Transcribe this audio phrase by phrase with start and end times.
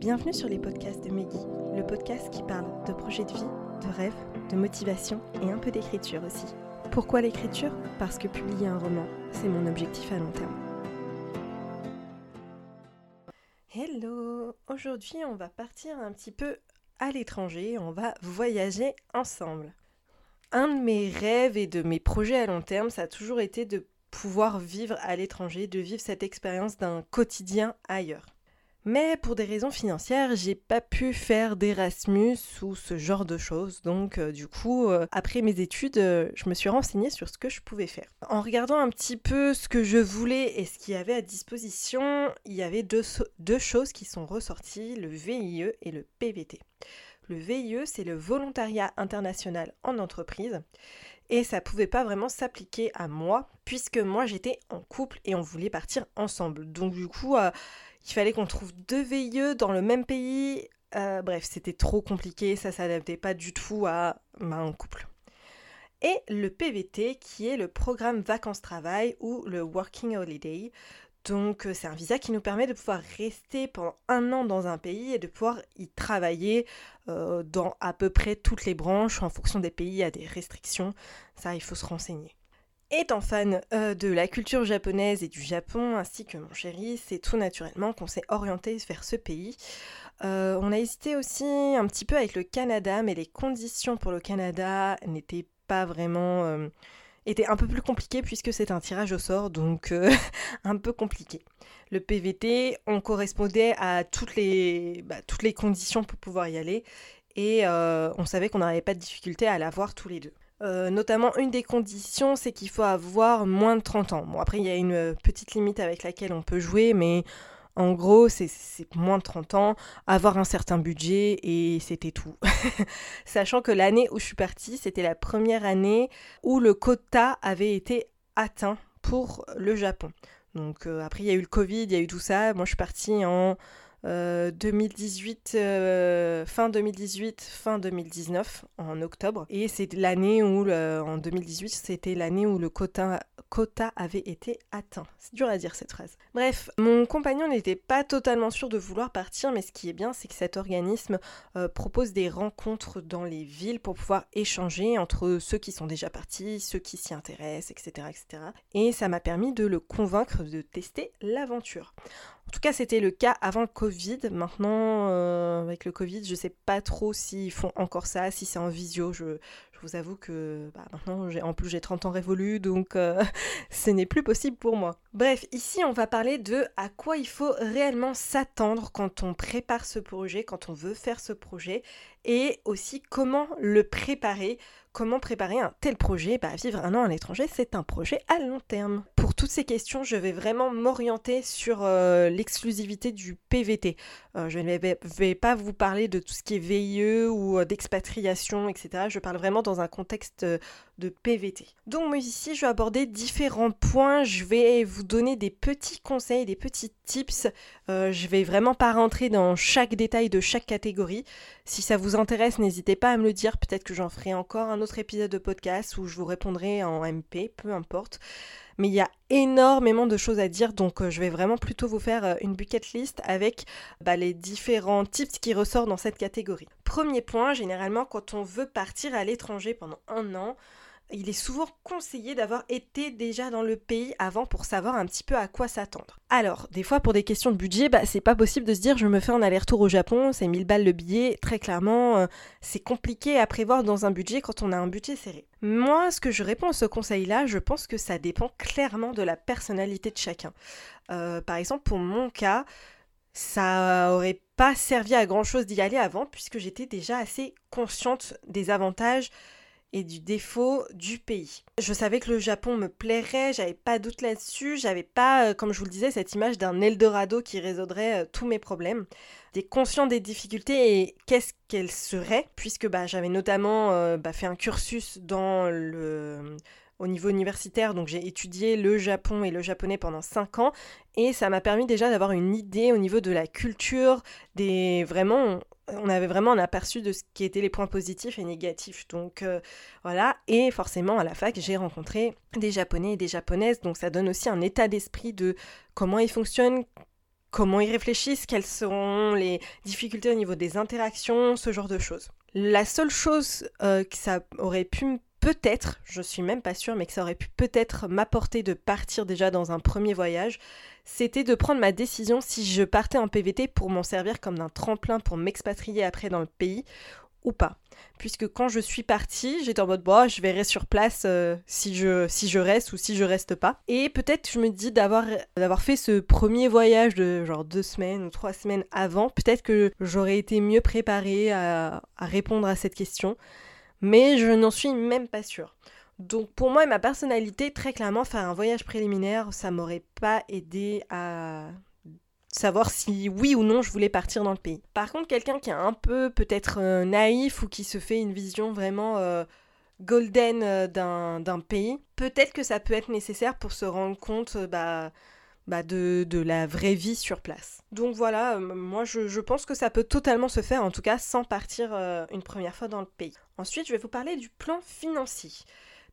[0.00, 1.44] Bienvenue sur les podcasts de Meggy,
[1.76, 4.14] le podcast qui parle de projets de vie, de rêves,
[4.48, 6.46] de motivation et un peu d'écriture aussi.
[6.90, 7.70] Pourquoi l'écriture?
[7.98, 10.56] Parce que publier un roman, c'est mon objectif à long terme.
[13.74, 16.56] Hello Aujourd'hui, on va partir un petit peu
[16.98, 19.74] à l'étranger, on va voyager ensemble.
[20.50, 23.66] Un de mes rêves et de mes projets à long terme, ça a toujours été
[23.66, 28.24] de pouvoir vivre à l'étranger, de vivre cette expérience d'un quotidien ailleurs.
[28.86, 33.82] Mais pour des raisons financières, j'ai pas pu faire d'Erasmus ou ce genre de choses.
[33.82, 37.36] Donc euh, du coup, euh, après mes études, euh, je me suis renseignée sur ce
[37.36, 38.08] que je pouvais faire.
[38.30, 41.20] En regardant un petit peu ce que je voulais et ce qu'il y avait à
[41.20, 43.02] disposition, il y avait deux,
[43.58, 46.58] choses qui sont ressorties, le VIE et le PVT.
[47.28, 50.62] Le VIE, c'est le volontariat international en entreprise.
[51.28, 55.42] Et ça pouvait pas vraiment s'appliquer à moi, puisque moi j'étais en couple et on
[55.42, 56.64] voulait partir ensemble.
[56.72, 57.36] Donc du coup,
[58.06, 60.68] il fallait qu'on trouve deux VIE dans le même pays.
[60.96, 65.06] Euh, bref, c'était trop compliqué, ça s'adaptait pas du tout à un couple.
[66.02, 70.72] Et le PVT, qui est le programme vacances-travail ou le Working Holiday.
[71.26, 74.66] Donc euh, c'est un visa qui nous permet de pouvoir rester pendant un an dans
[74.66, 76.66] un pays et de pouvoir y travailler
[77.08, 79.22] euh, dans à peu près toutes les branches.
[79.22, 80.94] En fonction des pays, il y a des restrictions.
[81.36, 82.34] Ça, il faut se renseigner.
[82.92, 87.20] Étant fan euh, de la culture japonaise et du Japon, ainsi que mon chéri, c'est
[87.20, 89.56] tout naturellement qu'on s'est orienté vers ce pays.
[90.24, 94.10] Euh, on a hésité aussi un petit peu avec le Canada, mais les conditions pour
[94.10, 96.44] le Canada n'étaient pas vraiment...
[96.46, 96.68] Euh,
[97.26, 99.94] étaient un peu plus compliquées puisque c'est un tirage au sort, donc
[100.64, 101.44] un peu compliqué.
[101.92, 106.82] Le PVT, on correspondait à toutes les, bah, toutes les conditions pour pouvoir y aller,
[107.36, 110.32] et on savait qu'on n'avait pas de difficulté à l'avoir tous les deux.
[110.62, 114.26] Euh, notamment, une des conditions, c'est qu'il faut avoir moins de 30 ans.
[114.26, 117.24] Bon, après, il y a une euh, petite limite avec laquelle on peut jouer, mais
[117.76, 118.50] en gros, c'est
[118.94, 122.36] moins de 30 ans, avoir un certain budget, et c'était tout.
[123.24, 126.10] Sachant que l'année où je suis partie, c'était la première année
[126.42, 128.06] où le quota avait été
[128.36, 130.10] atteint pour le Japon.
[130.54, 132.52] Donc euh, après, il y a eu le Covid, il y a eu tout ça.
[132.54, 133.56] Moi, je suis partie en
[134.04, 139.46] 2018, euh, euh, fin 2018, fin 2019, en octobre.
[139.50, 145.02] Et c'est l'année où, en 2018, c'était l'année où le quota, quota avait été atteint.
[145.18, 146.16] C'est dur à dire cette phrase.
[146.34, 150.12] Bref, mon compagnon n'était pas totalement sûr de vouloir partir, mais ce qui est bien,
[150.12, 151.18] c'est que cet organisme
[151.56, 156.08] euh, propose des rencontres dans les villes pour pouvoir échanger entre ceux qui sont déjà
[156.08, 158.42] partis, ceux qui s'y intéressent, etc., etc.
[158.72, 161.94] Et ça m'a permis de le convaincre de tester l'aventure.
[162.50, 164.18] En tout cas, c'était le cas avant le Covid.
[164.32, 168.44] Maintenant, euh, avec le Covid, je ne sais pas trop s'ils font encore ça, si
[168.44, 169.12] c'est en visio.
[169.12, 169.38] Je,
[169.82, 173.22] vous avoue que bah, maintenant, en plus, j'ai 30 ans révolus, donc euh,
[173.70, 174.98] ce n'est plus possible pour moi.
[175.14, 179.84] Bref, ici, on va parler de à quoi il faut réellement s'attendre quand on prépare
[179.84, 181.84] ce projet, quand on veut faire ce projet,
[182.24, 184.58] et aussi comment le préparer
[184.92, 188.40] Comment préparer un tel projet bah, Vivre un an à l'étranger, c'est un projet à
[188.40, 189.04] long terme.
[189.40, 193.96] Toutes ces questions, je vais vraiment m'orienter sur euh, l'exclusivité du PVT.
[194.36, 197.64] Euh, je ne vais, pas vous parler de tout ce qui est VIE ou euh,
[197.64, 199.06] d'expatriation, etc.
[199.08, 201.68] Je parle vraiment dans un contexte de PVT.
[201.86, 204.24] Donc ici, je vais aborder différents points.
[204.24, 207.48] Je vais vous donner des petits conseils, des petits tips.
[207.88, 211.24] Je vais vraiment pas rentrer dans chaque détail de chaque catégorie.
[211.64, 213.56] Si ça vous intéresse, n'hésitez pas à me le dire.
[213.56, 217.10] Peut-être que j'en ferai encore un autre épisode de podcast où je vous répondrai en
[217.10, 218.20] MP, peu importe.
[218.80, 221.86] Mais il y a énormément de choses à dire, donc euh, je vais vraiment plutôt
[221.86, 223.66] vous faire euh, une bucket list avec
[224.00, 226.66] bah, les différents tips qui ressortent dans cette catégorie.
[226.84, 230.56] Premier point, généralement quand on veut partir à l'étranger pendant un an,
[231.12, 235.24] il est souvent conseillé d'avoir été déjà dans le pays avant pour savoir un petit
[235.24, 236.18] peu à quoi s'attendre.
[236.28, 238.98] Alors, des fois pour des questions de budget, bah, c'est pas possible de se dire
[238.98, 241.38] je me fais un aller-retour au Japon, c'est 1000 balles le billet.
[241.40, 242.26] Très clairement, euh,
[242.60, 245.46] c'est compliqué à prévoir dans un budget quand on a un budget serré.
[245.62, 249.22] Moi, ce que je réponds à ce conseil-là, je pense que ça dépend clairement de
[249.22, 250.52] la personnalité de chacun.
[251.10, 252.64] Euh, par exemple, pour mon cas,
[253.32, 258.34] ça aurait pas servi à grand chose d'y aller avant puisque j'étais déjà assez consciente
[258.46, 259.30] des avantages
[259.92, 261.64] et du défaut du pays.
[261.78, 265.72] Je savais que le Japon me plairait, j'avais pas doute là-dessus, j'avais pas, euh, comme
[265.72, 269.06] je vous le disais, cette image d'un Eldorado qui résoudrait euh, tous mes problèmes.
[269.54, 274.46] J'étais conscient des difficultés et qu'est-ce qu'elles seraient, puisque bah, j'avais notamment euh, bah, fait
[274.46, 276.56] un cursus dans le
[277.00, 280.72] au niveau universitaire, donc j'ai étudié le Japon et le japonais pendant 5 ans,
[281.16, 284.22] et ça m'a permis déjà d'avoir une idée au niveau de la culture,
[284.54, 285.60] des vraiment
[285.92, 289.08] on avait vraiment un aperçu de ce qui étaient les points positifs et négatifs.
[289.08, 289.60] Donc euh,
[290.04, 294.10] voilà, et forcément à la fac, j'ai rencontré des Japonais et des Japonaises, donc ça
[294.10, 295.56] donne aussi un état d'esprit de
[295.94, 296.84] comment ils fonctionnent,
[297.50, 302.28] comment ils réfléchissent, quelles seront les difficultés au niveau des interactions, ce genre de choses.
[302.54, 307.06] La seule chose euh, que ça aurait pu peut-être, je suis même pas sûre, mais
[307.06, 310.58] que ça aurait pu peut-être m'apporter de partir déjà dans un premier voyage,
[311.04, 314.68] c'était de prendre ma décision si je partais en PVT pour m'en servir comme d'un
[314.68, 316.84] tremplin pour m'expatrier après dans le pays
[317.42, 317.78] ou pas.
[318.18, 322.28] Puisque quand je suis partie, j'étais en mode je verrai sur place euh, si, je,
[322.28, 323.80] si je reste ou si je reste pas.
[323.88, 325.24] Et peut-être je me dis d'avoir
[325.56, 329.90] d'avoir fait ce premier voyage de genre deux semaines ou trois semaines avant, peut-être que
[330.00, 333.36] j'aurais été mieux préparée à répondre à cette question.
[334.00, 335.74] Mais je n'en suis même pas sûre.
[336.18, 340.44] Donc pour moi et ma personnalité, très clairement, faire un voyage préliminaire, ça m'aurait pas
[340.48, 341.68] aidé à
[342.52, 344.82] savoir si oui ou non je voulais partir dans le pays.
[344.94, 348.32] Par contre, quelqu'un qui est un peu peut-être euh, naïf ou qui se fait une
[348.32, 349.44] vision vraiment euh,
[350.00, 355.12] golden euh, d'un pays, peut-être que ça peut être nécessaire pour se rendre compte bah,
[355.66, 357.80] bah de, la vraie vie sur place.
[357.92, 361.18] Donc voilà, moi je, je, pense que ça peut totalement se faire, en tout cas
[361.18, 361.94] sans partir
[362.30, 363.34] une première fois dans le pays.
[363.60, 365.50] Ensuite, je vais vous parler du plan financier.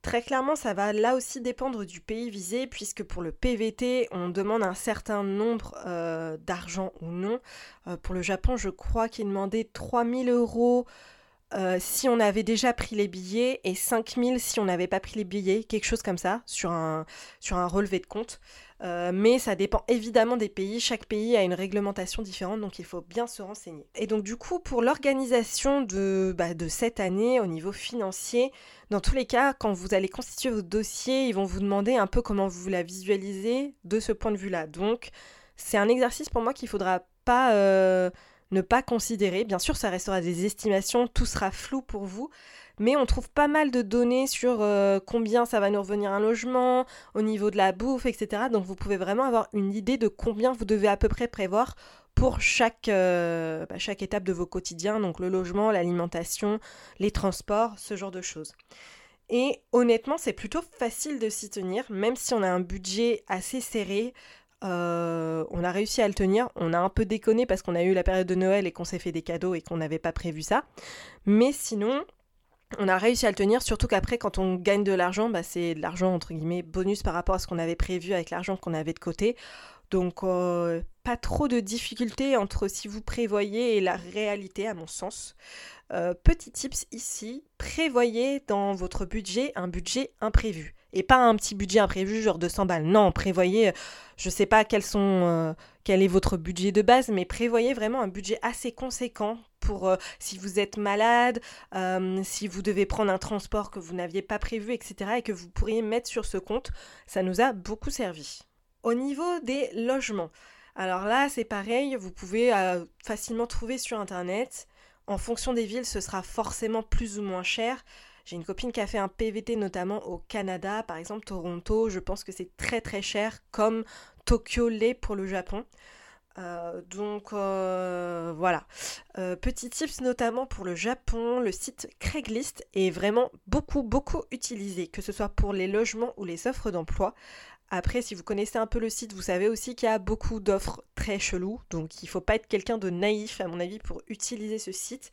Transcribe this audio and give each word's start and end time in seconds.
Très 0.01 0.21
clairement, 0.21 0.57
ça 0.57 0.73
va 0.73 0.91
là 0.91 1.15
aussi 1.15 1.39
dépendre 1.39 1.85
du 1.85 2.01
pays 2.01 2.29
visé, 2.29 2.67
puisque 2.67 3.03
pour 3.03 3.21
le 3.21 3.31
PVT, 3.31 4.09
on 4.11 4.27
demande 4.27 4.63
un 4.63 4.73
certain 4.73 5.23
nombre 5.23 5.73
euh, 5.85 6.35
d'argent 6.35 6.91
ou 6.99 7.07
non. 7.07 7.39
Euh, 7.87 7.95
pour 7.95 8.13
le 8.13 8.21
Japon, 8.21 8.57
je 8.57 8.67
crois 8.67 9.07
qu'il 9.07 9.27
demandait 9.27 9.63
3000 9.63 10.29
euros 10.29 10.85
euh, 11.53 11.77
si 11.79 12.09
on 12.09 12.19
avait 12.19 12.43
déjà 12.43 12.73
pris 12.73 12.95
les 12.95 13.07
billets 13.07 13.61
et 13.63 13.73
5000 13.73 14.39
si 14.39 14.59
on 14.59 14.65
n'avait 14.65 14.87
pas 14.87 14.99
pris 14.99 15.13
les 15.15 15.23
billets, 15.23 15.63
quelque 15.63 15.85
chose 15.85 16.01
comme 16.01 16.17
ça, 16.17 16.41
sur 16.45 16.71
un, 16.71 17.05
sur 17.39 17.57
un 17.57 17.67
relevé 17.67 17.99
de 17.99 18.05
compte. 18.05 18.41
Euh, 18.83 19.11
mais 19.13 19.39
ça 19.39 19.55
dépend 19.55 19.83
évidemment 19.87 20.35
des 20.35 20.49
pays. 20.49 20.79
Chaque 20.81 21.05
pays 21.05 21.37
a 21.37 21.43
une 21.43 21.53
réglementation 21.53 22.21
différente, 22.21 22.59
donc 22.59 22.79
il 22.79 22.85
faut 22.85 23.01
bien 23.01 23.27
se 23.27 23.41
renseigner. 23.41 23.87
Et 23.95 24.07
donc 24.07 24.23
du 24.23 24.35
coup, 24.35 24.59
pour 24.59 24.81
l'organisation 24.81 25.81
de, 25.81 26.35
bah, 26.37 26.53
de 26.53 26.67
cette 26.67 26.99
année 26.99 27.39
au 27.39 27.47
niveau 27.47 27.71
financier, 27.71 28.51
dans 28.89 28.99
tous 28.99 29.15
les 29.15 29.25
cas, 29.25 29.53
quand 29.53 29.71
vous 29.71 29.93
allez 29.93 30.09
constituer 30.09 30.49
votre 30.49 30.67
dossier, 30.67 31.27
ils 31.27 31.33
vont 31.33 31.45
vous 31.45 31.61
demander 31.61 31.95
un 31.95 32.07
peu 32.07 32.21
comment 32.21 32.47
vous 32.47 32.67
la 32.69 32.83
visualisez 32.83 33.73
de 33.85 33.99
ce 34.01 34.11
point 34.11 34.31
de 34.31 34.37
vue-là. 34.37 34.67
Donc 34.67 35.09
c'est 35.55 35.77
un 35.77 35.87
exercice 35.87 36.29
pour 36.29 36.41
moi 36.41 36.53
qu'il 36.53 36.67
faudra 36.67 37.01
pas... 37.23 37.53
Euh, 37.53 38.09
ne 38.51 38.61
pas 38.61 38.81
considérer. 38.81 39.43
Bien 39.43 39.59
sûr, 39.59 39.75
ça 39.75 39.89
restera 39.89 40.21
des 40.21 40.45
estimations, 40.45 41.07
tout 41.07 41.25
sera 41.25 41.51
flou 41.51 41.81
pour 41.81 42.05
vous, 42.05 42.29
mais 42.79 42.95
on 42.95 43.05
trouve 43.05 43.29
pas 43.29 43.47
mal 43.47 43.71
de 43.71 43.81
données 43.81 44.27
sur 44.27 44.61
euh, 44.61 44.99
combien 45.05 45.45
ça 45.45 45.59
va 45.59 45.69
nous 45.69 45.81
revenir 45.81 46.11
un 46.11 46.19
logement, 46.19 46.85
au 47.15 47.21
niveau 47.21 47.51
de 47.51 47.57
la 47.57 47.71
bouffe, 47.71 48.05
etc. 48.05 48.43
Donc 48.51 48.65
vous 48.65 48.75
pouvez 48.75 48.97
vraiment 48.97 49.23
avoir 49.23 49.47
une 49.53 49.73
idée 49.73 49.97
de 49.97 50.07
combien 50.07 50.53
vous 50.53 50.65
devez 50.65 50.87
à 50.87 50.97
peu 50.97 51.09
près 51.09 51.27
prévoir 51.27 51.75
pour 52.15 52.41
chaque, 52.41 52.87
euh, 52.89 53.65
bah, 53.67 53.77
chaque 53.77 54.01
étape 54.01 54.23
de 54.23 54.33
vos 54.33 54.47
quotidiens, 54.47 54.99
donc 54.99 55.19
le 55.19 55.29
logement, 55.29 55.71
l'alimentation, 55.71 56.59
les 56.99 57.11
transports, 57.11 57.77
ce 57.77 57.95
genre 57.95 58.11
de 58.11 58.21
choses. 58.21 58.53
Et 59.29 59.61
honnêtement, 59.71 60.17
c'est 60.17 60.33
plutôt 60.33 60.61
facile 60.79 61.19
de 61.19 61.29
s'y 61.29 61.49
tenir, 61.49 61.83
même 61.89 62.15
si 62.15 62.33
on 62.33 62.41
a 62.41 62.49
un 62.49 62.61
budget 62.61 63.23
assez 63.27 63.61
serré. 63.61 64.13
Euh, 64.63 65.45
on 65.51 65.63
a 65.63 65.71
réussi 65.71 66.01
à 66.01 66.07
le 66.07 66.13
tenir. 66.13 66.49
On 66.55 66.73
a 66.73 66.79
un 66.79 66.89
peu 66.89 67.05
déconné 67.05 67.45
parce 67.45 67.61
qu'on 67.61 67.75
a 67.75 67.83
eu 67.83 67.93
la 67.93 68.03
période 68.03 68.27
de 68.27 68.35
Noël 68.35 68.67
et 68.67 68.71
qu'on 68.71 68.85
s'est 68.85 68.99
fait 68.99 69.11
des 69.11 69.21
cadeaux 69.21 69.53
et 69.53 69.61
qu'on 69.61 69.77
n'avait 69.77 69.99
pas 69.99 70.11
prévu 70.11 70.41
ça. 70.41 70.63
Mais 71.25 71.51
sinon, 71.51 72.03
on 72.79 72.87
a 72.87 72.97
réussi 72.97 73.25
à 73.25 73.29
le 73.29 73.35
tenir, 73.35 73.61
surtout 73.61 73.87
qu'après, 73.87 74.17
quand 74.17 74.37
on 74.37 74.55
gagne 74.55 74.83
de 74.83 74.91
l'argent, 74.91 75.29
bah, 75.29 75.43
c'est 75.43 75.75
de 75.75 75.81
l'argent 75.81 76.13
entre 76.13 76.33
guillemets 76.33 76.63
bonus 76.63 77.03
par 77.03 77.13
rapport 77.13 77.35
à 77.35 77.39
ce 77.39 77.47
qu'on 77.47 77.59
avait 77.59 77.75
prévu 77.75 78.13
avec 78.13 78.29
l'argent 78.29 78.57
qu'on 78.57 78.73
avait 78.73 78.93
de 78.93 78.99
côté. 78.99 79.35
Donc, 79.89 80.23
euh, 80.23 80.81
pas 81.07 81.15
trop 81.15 81.47
de 81.47 81.61
difficultés 81.61 82.35
entre 82.35 82.67
si 82.67 82.89
vous 82.89 82.99
prévoyez 82.99 83.77
et 83.77 83.79
la 83.79 83.95
réalité, 83.95 84.67
à 84.67 84.73
mon 84.73 84.87
sens. 84.87 85.37
Euh, 85.93 86.13
petit 86.13 86.51
tips 86.51 86.85
ici, 86.91 87.45
prévoyez 87.57 88.43
dans 88.45 88.73
votre 88.73 89.05
budget 89.05 89.53
un 89.55 89.69
budget 89.69 90.11
imprévu. 90.19 90.75
Et 90.91 91.03
pas 91.03 91.15
un 91.15 91.33
petit 91.37 91.55
budget 91.55 91.79
imprévu, 91.79 92.21
genre 92.21 92.37
de 92.37 92.49
100 92.49 92.65
balles. 92.65 92.83
Non, 92.83 93.13
prévoyez, 93.13 93.71
je 94.17 94.29
sais 94.29 94.45
pas 94.45 94.65
quels 94.65 94.83
sont, 94.83 94.99
euh, 94.99 95.53
quel 95.85 96.03
est 96.03 96.09
votre 96.09 96.35
budget 96.35 96.73
de 96.73 96.81
base, 96.81 97.07
mais 97.07 97.23
prévoyez 97.23 97.73
vraiment 97.73 98.01
un 98.01 98.09
budget 98.09 98.37
assez 98.41 98.73
conséquent 98.73 99.37
pour 99.61 99.87
euh, 99.87 99.95
si 100.19 100.37
vous 100.37 100.59
êtes 100.59 100.75
malade, 100.75 101.39
euh, 101.73 102.19
si 102.25 102.49
vous 102.49 102.61
devez 102.61 102.85
prendre 102.85 103.13
un 103.13 103.17
transport 103.17 103.71
que 103.71 103.79
vous 103.79 103.95
n'aviez 103.95 104.21
pas 104.21 104.39
prévu, 104.39 104.73
etc. 104.73 105.11
et 105.19 105.21
que 105.21 105.31
vous 105.31 105.47
pourriez 105.47 105.81
mettre 105.81 106.09
sur 106.09 106.25
ce 106.25 106.37
compte. 106.37 106.71
Ça 107.05 107.23
nous 107.23 107.39
a 107.39 107.53
beaucoup 107.53 107.91
servi. 107.91 108.39
Au 108.83 108.93
niveau 108.93 109.39
des 109.43 109.69
logements, 109.73 110.31
alors 110.77 111.05
là 111.05 111.27
c'est 111.27 111.43
pareil, 111.43 111.95
vous 111.97 112.11
pouvez 112.11 112.53
facilement 113.03 113.47
trouver 113.47 113.77
sur 113.77 113.99
Internet. 113.99 114.67
En 115.07 115.17
fonction 115.17 115.53
des 115.53 115.65
villes, 115.65 115.85
ce 115.85 116.01
sera 116.01 116.21
forcément 116.21 116.83
plus 116.83 117.17
ou 117.17 117.21
moins 117.21 117.43
cher. 117.43 117.83
J'ai 118.25 118.35
une 118.35 118.43
copine 118.43 118.71
qui 118.73 118.81
a 118.81 118.87
fait 118.87 118.97
un 118.97 119.07
PVT 119.07 119.55
notamment 119.55 120.05
au 120.05 120.17
Canada, 120.17 120.83
par 120.83 120.97
exemple 120.97 121.25
Toronto, 121.25 121.89
je 121.89 121.99
pense 121.99 122.23
que 122.23 122.33
c'est 122.33 122.55
très 122.57 122.81
très 122.81 123.01
cher, 123.01 123.39
comme 123.51 123.85
Tokyo 124.25 124.69
l'est 124.69 124.93
pour 124.93 125.15
le 125.15 125.25
Japon. 125.25 125.65
Euh, 126.39 126.81
donc 126.89 127.33
euh, 127.33 128.33
voilà. 128.35 128.65
Euh, 129.17 129.35
petit 129.35 129.69
tips 129.69 130.01
notamment 130.01 130.45
pour 130.45 130.65
le 130.65 130.75
Japon, 130.75 131.39
le 131.39 131.51
site 131.51 131.89
Craigslist 131.99 132.67
est 132.73 132.91
vraiment 132.91 133.31
beaucoup 133.47 133.81
beaucoup 133.81 134.23
utilisé, 134.31 134.87
que 134.87 135.01
ce 135.01 135.11
soit 135.11 135.29
pour 135.29 135.53
les 135.53 135.67
logements 135.67 136.13
ou 136.17 136.25
les 136.25 136.47
offres 136.47 136.69
d'emploi. 136.69 137.15
Après, 137.69 138.01
si 138.01 138.15
vous 138.15 138.23
connaissez 138.23 138.57
un 138.57 138.65
peu 138.65 138.79
le 138.79 138.89
site, 138.89 139.13
vous 139.13 139.21
savez 139.21 139.49
aussi 139.49 139.75
qu'il 139.75 139.89
y 139.89 139.91
a 139.91 139.99
beaucoup 139.99 140.39
d'offres 140.39 140.83
très 140.95 141.19
cheloues, 141.19 141.59
donc 141.69 142.01
il 142.01 142.05
ne 142.05 142.09
faut 142.09 142.21
pas 142.21 142.35
être 142.35 142.47
quelqu'un 142.47 142.77
de 142.77 142.89
naïf, 142.89 143.41
à 143.41 143.47
mon 143.47 143.59
avis, 143.59 143.79
pour 143.79 144.01
utiliser 144.07 144.57
ce 144.57 144.71
site. 144.71 145.11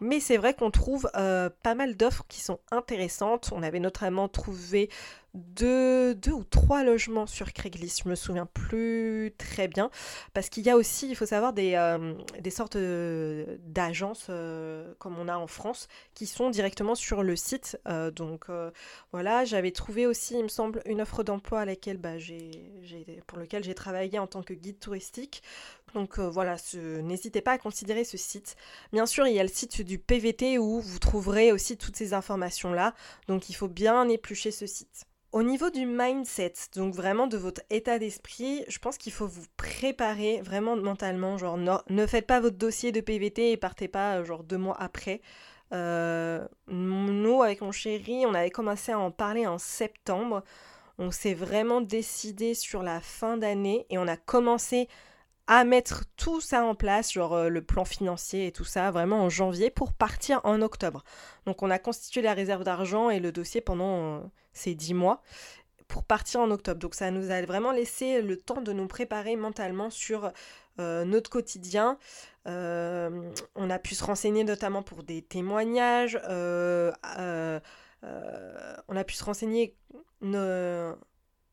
Mais 0.00 0.20
c'est 0.20 0.36
vrai 0.36 0.54
qu'on 0.54 0.70
trouve 0.70 1.10
euh, 1.16 1.50
pas 1.64 1.74
mal 1.74 1.96
d'offres 1.96 2.24
qui 2.28 2.40
sont 2.40 2.60
intéressantes. 2.70 3.50
On 3.52 3.62
avait 3.62 3.80
notamment 3.80 4.28
trouvé 4.28 4.88
deux, 5.36 6.16
ou 6.32 6.44
trois 6.44 6.82
logements 6.82 7.26
sur 7.26 7.52
Craigslist, 7.52 8.02
je 8.04 8.08
me 8.08 8.14
souviens 8.14 8.46
plus 8.46 9.32
très 9.38 9.68
bien, 9.68 9.90
parce 10.34 10.48
qu'il 10.48 10.64
y 10.64 10.70
a 10.70 10.76
aussi, 10.76 11.08
il 11.08 11.16
faut 11.16 11.26
savoir, 11.26 11.52
des, 11.52 11.74
euh, 11.74 12.14
des 12.40 12.50
sortes 12.50 12.76
d'agences 12.76 14.26
euh, 14.30 14.94
comme 14.98 15.18
on 15.18 15.28
a 15.28 15.36
en 15.36 15.46
France 15.46 15.88
qui 16.14 16.26
sont 16.26 16.50
directement 16.50 16.94
sur 16.94 17.22
le 17.22 17.36
site. 17.36 17.78
donc 18.14 18.46
voilà, 19.12 19.44
j'avais 19.44 19.70
trouvé 19.70 20.06
aussi, 20.06 20.34
il 20.34 20.44
me 20.44 20.48
semble, 20.48 20.82
une 20.86 21.00
offre 21.00 21.22
d'emploi 21.22 21.60
à 21.60 21.64
laquelle 21.64 21.98
bah, 21.98 22.16
lequel 22.16 23.64
j'ai 23.64 23.74
travaillé 23.74 24.18
en 24.18 24.26
tant 24.26 24.42
que 24.42 24.54
guide 24.54 24.78
touristique. 24.78 25.42
Donc 25.94 26.18
euh, 26.18 26.28
voilà, 26.28 26.56
n'hésitez 26.74 27.40
pas 27.40 27.52
à 27.52 27.58
considérer 27.58 28.04
ce 28.04 28.16
site. 28.16 28.56
Bien 28.92 29.06
sûr, 29.06 29.26
il 29.26 29.34
y 29.34 29.40
a 29.40 29.42
le 29.42 29.48
site 29.48 29.82
du 29.82 29.98
PVT 29.98 30.58
où 30.58 30.80
vous 30.80 30.98
trouverez 30.98 31.52
aussi 31.52 31.76
toutes 31.76 31.96
ces 31.96 32.12
informations-là. 32.12 32.94
Donc 33.28 33.48
il 33.48 33.54
faut 33.54 33.68
bien 33.68 34.08
éplucher 34.08 34.50
ce 34.50 34.66
site. 34.66 35.06
Au 35.32 35.42
niveau 35.42 35.70
du 35.70 35.86
mindset, 35.86 36.54
donc 36.74 36.94
vraiment 36.94 37.26
de 37.26 37.36
votre 37.36 37.60
état 37.68 37.98
d'esprit, 37.98 38.64
je 38.68 38.78
pense 38.78 38.96
qu'il 38.96 39.12
faut 39.12 39.26
vous 39.26 39.44
préparer 39.56 40.40
vraiment 40.40 40.76
mentalement. 40.76 41.36
Genre, 41.36 41.58
ne 41.58 42.06
faites 42.06 42.26
pas 42.26 42.40
votre 42.40 42.56
dossier 42.56 42.92
de 42.92 43.00
PVT 43.00 43.52
et 43.52 43.56
partez 43.56 43.88
pas 43.88 44.18
euh, 44.18 44.24
genre 44.24 44.44
deux 44.44 44.56
mois 44.56 44.76
après. 44.80 45.20
Euh, 45.72 46.46
nous, 46.68 47.42
avec 47.42 47.60
mon 47.60 47.72
chéri, 47.72 48.24
on 48.24 48.34
avait 48.34 48.50
commencé 48.50 48.92
à 48.92 48.98
en 48.98 49.10
parler 49.10 49.46
en 49.46 49.58
septembre. 49.58 50.42
On 50.98 51.10
s'est 51.10 51.34
vraiment 51.34 51.80
décidé 51.80 52.54
sur 52.54 52.82
la 52.82 53.00
fin 53.00 53.36
d'année 53.36 53.84
et 53.90 53.98
on 53.98 54.08
a 54.08 54.16
commencé 54.16 54.88
à 55.46 55.64
mettre 55.64 56.04
tout 56.16 56.40
ça 56.40 56.64
en 56.64 56.74
place, 56.74 57.12
genre 57.12 57.34
euh, 57.34 57.48
le 57.48 57.62
plan 57.62 57.84
financier 57.84 58.46
et 58.46 58.52
tout 58.52 58.64
ça, 58.64 58.90
vraiment 58.90 59.22
en 59.22 59.28
janvier 59.28 59.70
pour 59.70 59.92
partir 59.92 60.40
en 60.44 60.60
octobre. 60.60 61.04
Donc 61.46 61.62
on 61.62 61.70
a 61.70 61.78
constitué 61.78 62.20
la 62.22 62.34
réserve 62.34 62.64
d'argent 62.64 63.10
et 63.10 63.20
le 63.20 63.30
dossier 63.32 63.60
pendant 63.60 64.16
euh, 64.16 64.20
ces 64.52 64.74
dix 64.74 64.94
mois 64.94 65.22
pour 65.88 66.02
partir 66.02 66.40
en 66.40 66.50
octobre. 66.50 66.80
Donc 66.80 66.94
ça 66.94 67.12
nous 67.12 67.30
a 67.30 67.40
vraiment 67.42 67.70
laissé 67.70 68.20
le 68.22 68.36
temps 68.36 68.60
de 68.60 68.72
nous 68.72 68.88
préparer 68.88 69.36
mentalement 69.36 69.88
sur 69.88 70.32
euh, 70.80 71.04
notre 71.04 71.30
quotidien. 71.30 71.96
on 72.44 73.70
a 73.70 73.78
pu 73.78 73.94
se 73.94 74.04
renseigner 74.04 74.42
notamment 74.42 74.82
pour 74.82 75.04
des 75.04 75.22
témoignages. 75.22 76.18
on 76.28 76.90
a 78.02 79.04
pu 79.04 79.14
se 79.14 79.24
renseigner 79.24 79.76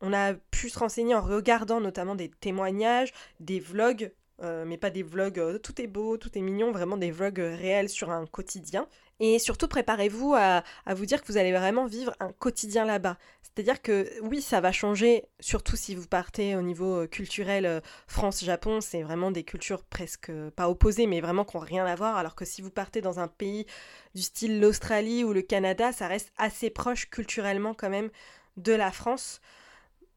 On 0.04 0.14
a 0.14 0.34
pu 0.34 0.70
se 0.70 0.78
renseigner 0.78 1.16
en 1.16 1.22
regardant 1.22 1.80
notamment 1.80 2.16
des 2.16 2.30
témoignages, 2.30 3.14
des 3.40 3.60
vlogs 3.60 4.12
euh, 4.42 4.66
mais 4.66 4.78
pas 4.78 4.90
des 4.90 5.04
vlogs 5.04 5.40
euh, 5.40 5.60
tout 5.60 5.80
est 5.80 5.88
beau, 5.88 6.18
tout 6.18 6.38
est 6.38 6.42
mignon, 6.42 6.72
vraiment 6.72 6.98
des 6.98 7.12
vlogs 7.12 7.40
euh, 7.40 7.56
réels 7.56 7.88
sur 7.88 8.10
un 8.10 8.26
quotidien. 8.26 8.88
Et 9.20 9.40
surtout, 9.40 9.68
préparez-vous 9.68 10.34
à, 10.36 10.64
vous 10.88 11.06
dire 11.06 11.22
que 11.22 11.28
vous 11.28 11.38
allez 11.38 11.54
vraiment 11.54 11.86
vivre 11.86 12.14
un 12.20 12.32
quotidien 12.34 12.84
là-bas. 12.84 13.18
C'est-à-dire 13.44 13.82
que 13.82 14.10
oui, 14.22 14.42
ça 14.42 14.60
va 14.60 14.72
changer, 14.72 15.24
surtout 15.40 15.78
si 15.78 15.94
vous 15.96 16.08
partez 16.08 16.56
au 16.56 16.62
niveau 16.62 17.08
culturel 17.08 17.82
France-Japon, 18.08 18.82
c'est 18.82 19.04
vraiment 19.04 19.30
des 19.32 19.44
cultures 19.44 19.84
presque 19.84 20.32
pas 20.56 20.68
opposées, 20.68 21.06
mais 21.06 21.22
vraiment 21.22 21.46
qui 21.46 21.56
n'ont 21.56 21.64
rien 21.64 21.86
à 21.86 21.96
voir. 21.96 22.18
Alors 22.18 22.36
que 22.36 22.44
si 22.44 22.62
vous 22.64 22.72
partez 22.72 23.02
dans 23.02 23.20
un 23.20 23.28
pays 23.28 23.68
du 24.16 24.24
style 24.24 24.60
l'Australie 24.60 25.24
ou 25.24 25.32
le 25.32 25.44
Canada, 25.44 25.94
ça 25.94 26.08
reste 26.08 26.34
assez 26.38 26.72
proche 26.72 27.10
culturellement 27.10 27.76
quand 27.76 27.92
même 27.92 28.10
de 28.58 28.74
la 28.74 28.92
France. 28.92 29.40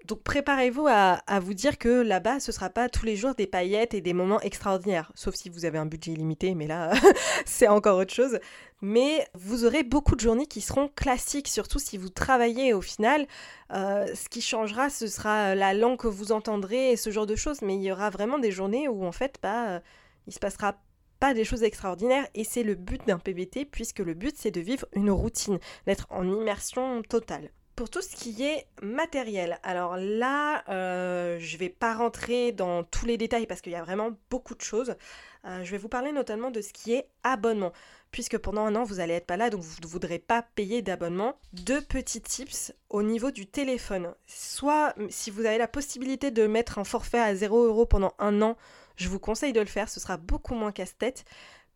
Donc 0.06 0.22
préparez-vous 0.22 0.86
à, 0.88 1.40
vous 1.40 1.54
dire 1.54 1.78
que 1.78 1.88
là-bas, 1.88 2.38
ce 2.38 2.52
sera 2.52 2.70
pas 2.70 2.88
tous 2.88 3.04
les 3.04 3.16
jours 3.16 3.34
des 3.34 3.48
paillettes 3.48 3.92
et 3.92 4.00
des 4.00 4.12
moments 4.12 4.40
extraordinaires, 4.40 5.10
sauf 5.16 5.34
si 5.34 5.48
vous 5.48 5.64
avez 5.64 5.78
un 5.78 5.86
budget 5.86 6.12
illimité, 6.12 6.54
mais 6.54 6.68
là, 6.68 6.92
c'est 7.44 7.66
encore 7.66 7.98
autre 7.98 8.14
chose. 8.14 8.38
Mais 8.82 9.26
vous 9.34 9.64
aurez 9.64 9.82
beaucoup 9.82 10.14
de 10.14 10.20
journées 10.20 10.46
qui 10.46 10.60
seront 10.60 10.88
classiques, 10.94 11.48
surtout 11.48 11.80
si 11.80 11.96
vous 11.96 12.08
travaillez 12.08 12.72
au 12.72 12.82
final. 12.82 13.26
Euh, 13.72 14.06
ce 14.14 14.28
qui 14.28 14.40
changera, 14.42 14.90
ce 14.90 15.08
sera 15.08 15.56
la 15.56 15.74
langue 15.74 15.98
que 15.98 16.06
vous 16.06 16.30
entendrez 16.30 16.92
et 16.92 16.96
ce 16.96 17.10
genre 17.10 17.26
de 17.26 17.34
choses, 17.34 17.60
mais 17.62 17.74
il 17.74 17.82
y 17.82 17.90
aura 17.90 18.10
vraiment 18.10 18.38
des 18.38 18.52
journées 18.52 18.86
où 18.86 19.04
en 19.04 19.12
fait, 19.12 19.38
bah, 19.42 19.80
il 20.28 20.32
se 20.32 20.38
passera 20.38 20.76
pas 21.18 21.34
des 21.34 21.44
choses 21.44 21.64
extraordinaires 21.64 22.28
et 22.34 22.44
c'est 22.44 22.62
le 22.62 22.76
but 22.76 23.04
d'un 23.08 23.18
PBT 23.18 23.64
puisque 23.64 24.00
le 24.00 24.14
but 24.14 24.36
c'est 24.36 24.50
de 24.52 24.60
vivre 24.60 24.86
une 24.92 25.10
routine, 25.10 25.58
d'être 25.86 26.06
en 26.10 26.24
immersion 26.24 27.02
totale. 27.02 27.50
Pour 27.76 27.90
tout 27.90 28.00
ce 28.00 28.16
qui 28.16 28.42
est 28.42 28.66
matériel, 28.80 29.58
alors 29.62 29.98
là, 29.98 30.64
euh, 30.70 31.36
je 31.38 31.58
vais 31.58 31.68
pas 31.68 31.92
rentrer 31.94 32.52
dans 32.52 32.84
tous 32.84 33.04
les 33.04 33.18
détails 33.18 33.46
parce 33.46 33.60
qu'il 33.60 33.72
y 33.72 33.76
a 33.76 33.82
vraiment 33.82 34.12
beaucoup 34.30 34.54
de 34.54 34.62
choses. 34.62 34.94
Euh, 35.44 35.62
je 35.62 35.70
vais 35.72 35.76
vous 35.76 35.90
parler 35.90 36.10
notamment 36.10 36.50
de 36.50 36.62
ce 36.62 36.72
qui 36.72 36.94
est 36.94 37.06
abonnement, 37.22 37.74
puisque 38.12 38.38
pendant 38.38 38.62
un 38.62 38.74
an, 38.76 38.84
vous 38.84 38.98
allez 38.98 39.12
être 39.12 39.26
pas 39.26 39.36
là, 39.36 39.50
donc 39.50 39.60
vous 39.60 39.76
ne 39.82 39.86
voudrez 39.86 40.18
pas 40.18 40.40
payer 40.40 40.80
d'abonnement. 40.80 41.38
Deux 41.52 41.82
petits 41.82 42.22
tips 42.22 42.72
au 42.88 43.02
niveau 43.02 43.30
du 43.30 43.46
téléphone. 43.46 44.14
Soit, 44.26 44.94
si 45.10 45.30
vous 45.30 45.44
avez 45.44 45.58
la 45.58 45.68
possibilité 45.68 46.30
de 46.30 46.46
mettre 46.46 46.78
un 46.78 46.84
forfait 46.84 47.20
à 47.20 47.34
0 47.34 47.62
euros 47.62 47.84
pendant 47.84 48.14
un 48.18 48.40
an, 48.40 48.56
je 48.96 49.10
vous 49.10 49.18
conseille 49.18 49.52
de 49.52 49.60
le 49.60 49.66
faire, 49.66 49.90
ce 49.90 50.00
sera 50.00 50.16
beaucoup 50.16 50.54
moins 50.54 50.72
casse-tête 50.72 51.26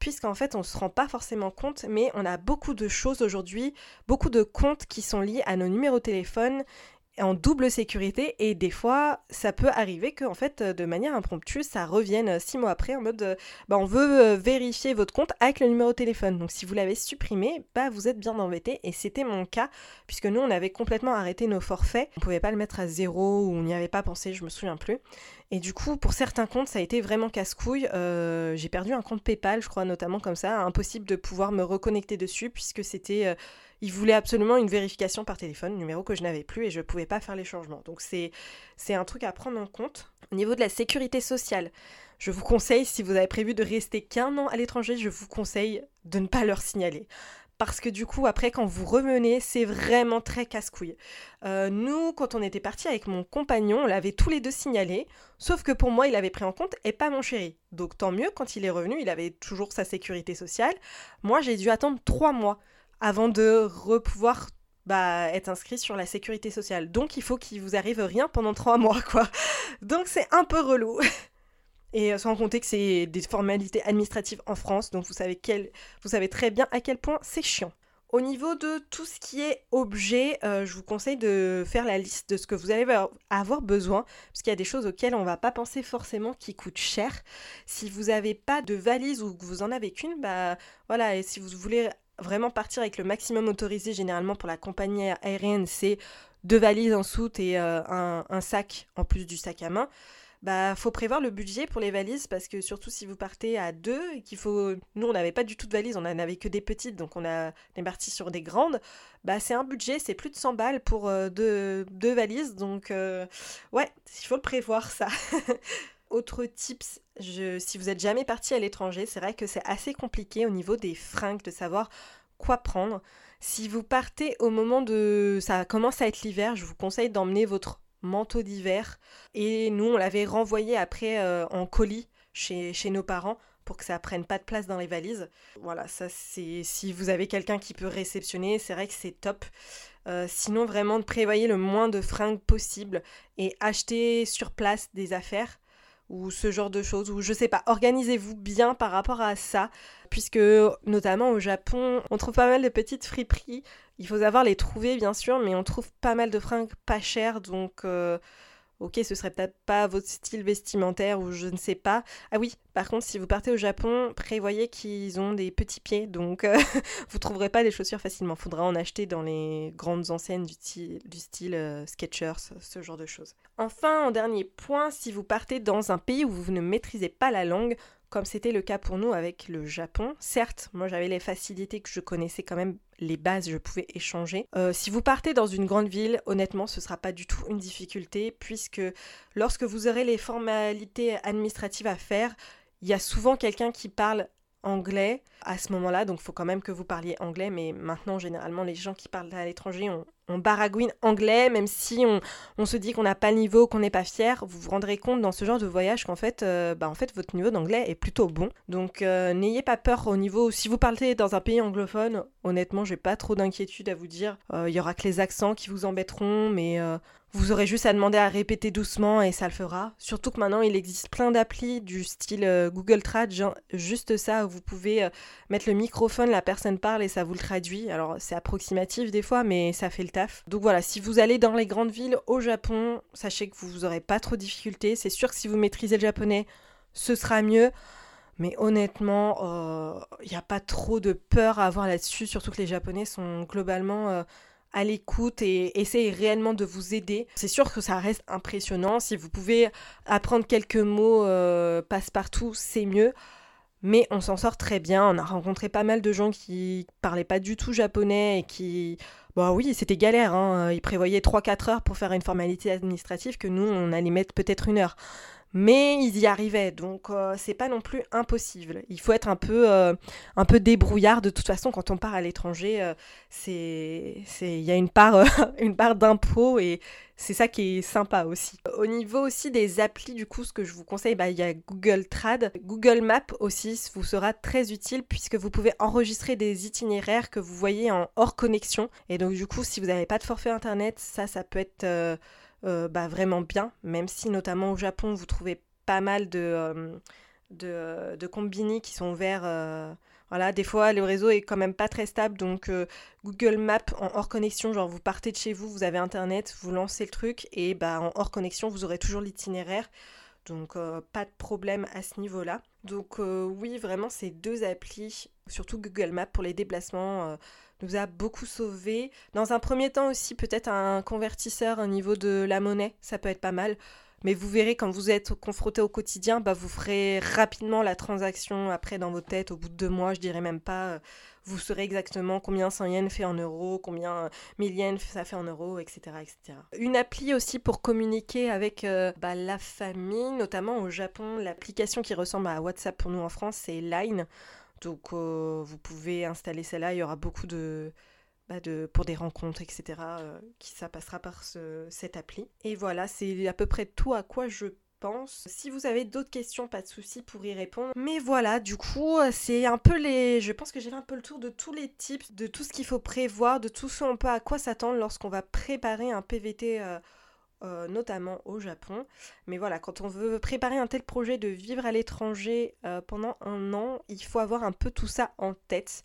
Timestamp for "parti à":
118.24-118.58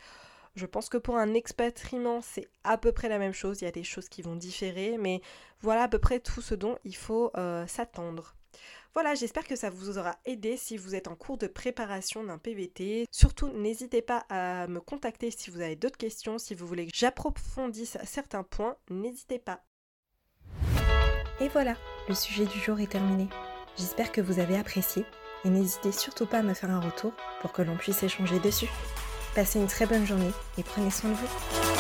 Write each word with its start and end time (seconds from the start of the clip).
Je 0.56 0.66
pense 0.66 0.88
que 0.88 0.98
pour 0.98 1.18
un 1.18 1.34
expatriement, 1.34 2.22
c'est 2.22 2.48
à 2.64 2.78
peu 2.78 2.92
près 2.92 3.10
la 3.10 3.20
même 3.20 3.34
chose. 3.34 3.62
Il 3.62 3.66
y 3.66 3.68
a 3.68 3.72
des 3.72 3.84
choses 3.84 4.08
qui 4.08 4.22
vont 4.22 4.36
différer, 4.36 4.98
mais 4.98 5.22
voilà 5.62 5.84
à 5.84 5.88
peu 5.88 6.00
près 6.00 6.20
tout 6.20 6.42
ce 6.42 6.56
dont 6.56 6.78
il 6.86 6.96
faut 6.96 7.32
euh, 7.38 7.68
s'attendre. 7.68 8.36
Voilà, 8.94 9.14
j'espère 9.14 9.46
que 9.46 9.58
ça 9.58 9.70
vous 9.70 9.98
aura 9.98 10.16
aidé 10.24 10.56
si 10.56 10.78
vous 10.78 10.96
êtes 10.96 11.10
en 11.10 11.16
cours 11.16 11.38
de 11.38 11.48
préparation 11.48 12.24
d'un 12.24 12.38
PVT. 12.38 13.06
Surtout, 13.12 13.50
n'hésitez 13.50 14.02
pas 14.02 14.26
à 14.30 14.68
me 14.68 14.80
contacter 14.80 15.32
si 15.32 15.50
vous 15.50 15.60
avez 15.60 15.76
d'autres 15.76 15.98
questions, 15.98 16.38
si 16.38 16.56
vous 16.56 16.66
voulez 16.66 16.86
que 16.86 16.96
j'approfondisse 16.96 17.98
certains 18.06 18.44
points, 18.44 18.78
n'hésitez 18.90 19.38
pas. 19.38 19.62
Et 21.42 21.50
voilà, 21.50 21.76
le 22.08 22.16
sujet 22.16 22.46
du 22.46 22.60
jour 22.60 22.80
est 22.80 22.92
terminé. 22.92 23.28
J'espère 23.78 24.12
que 24.12 24.22
vous 24.22 24.40
avez 24.40 24.58
apprécié 24.58 25.06
et 25.44 25.50
n'hésitez 25.50 25.92
surtout 25.92 26.26
pas 26.26 26.40
à 26.40 26.44
me 26.44 26.54
faire 26.54 26.72
un 26.72 26.80
retour 26.80 27.12
pour 27.42 27.52
que 27.52 27.62
l'on 27.62 27.76
puisse 27.76 28.04
échanger 28.04 28.40
dessus. 28.40 28.70
Passez 29.36 29.60
une 29.60 29.68
très 29.68 29.86
bonne 29.86 30.06
journée 30.06 30.32
et 30.58 30.64
prenez 30.64 30.90
soin 30.90 31.10
de 31.10 31.16
vous. 31.16 31.75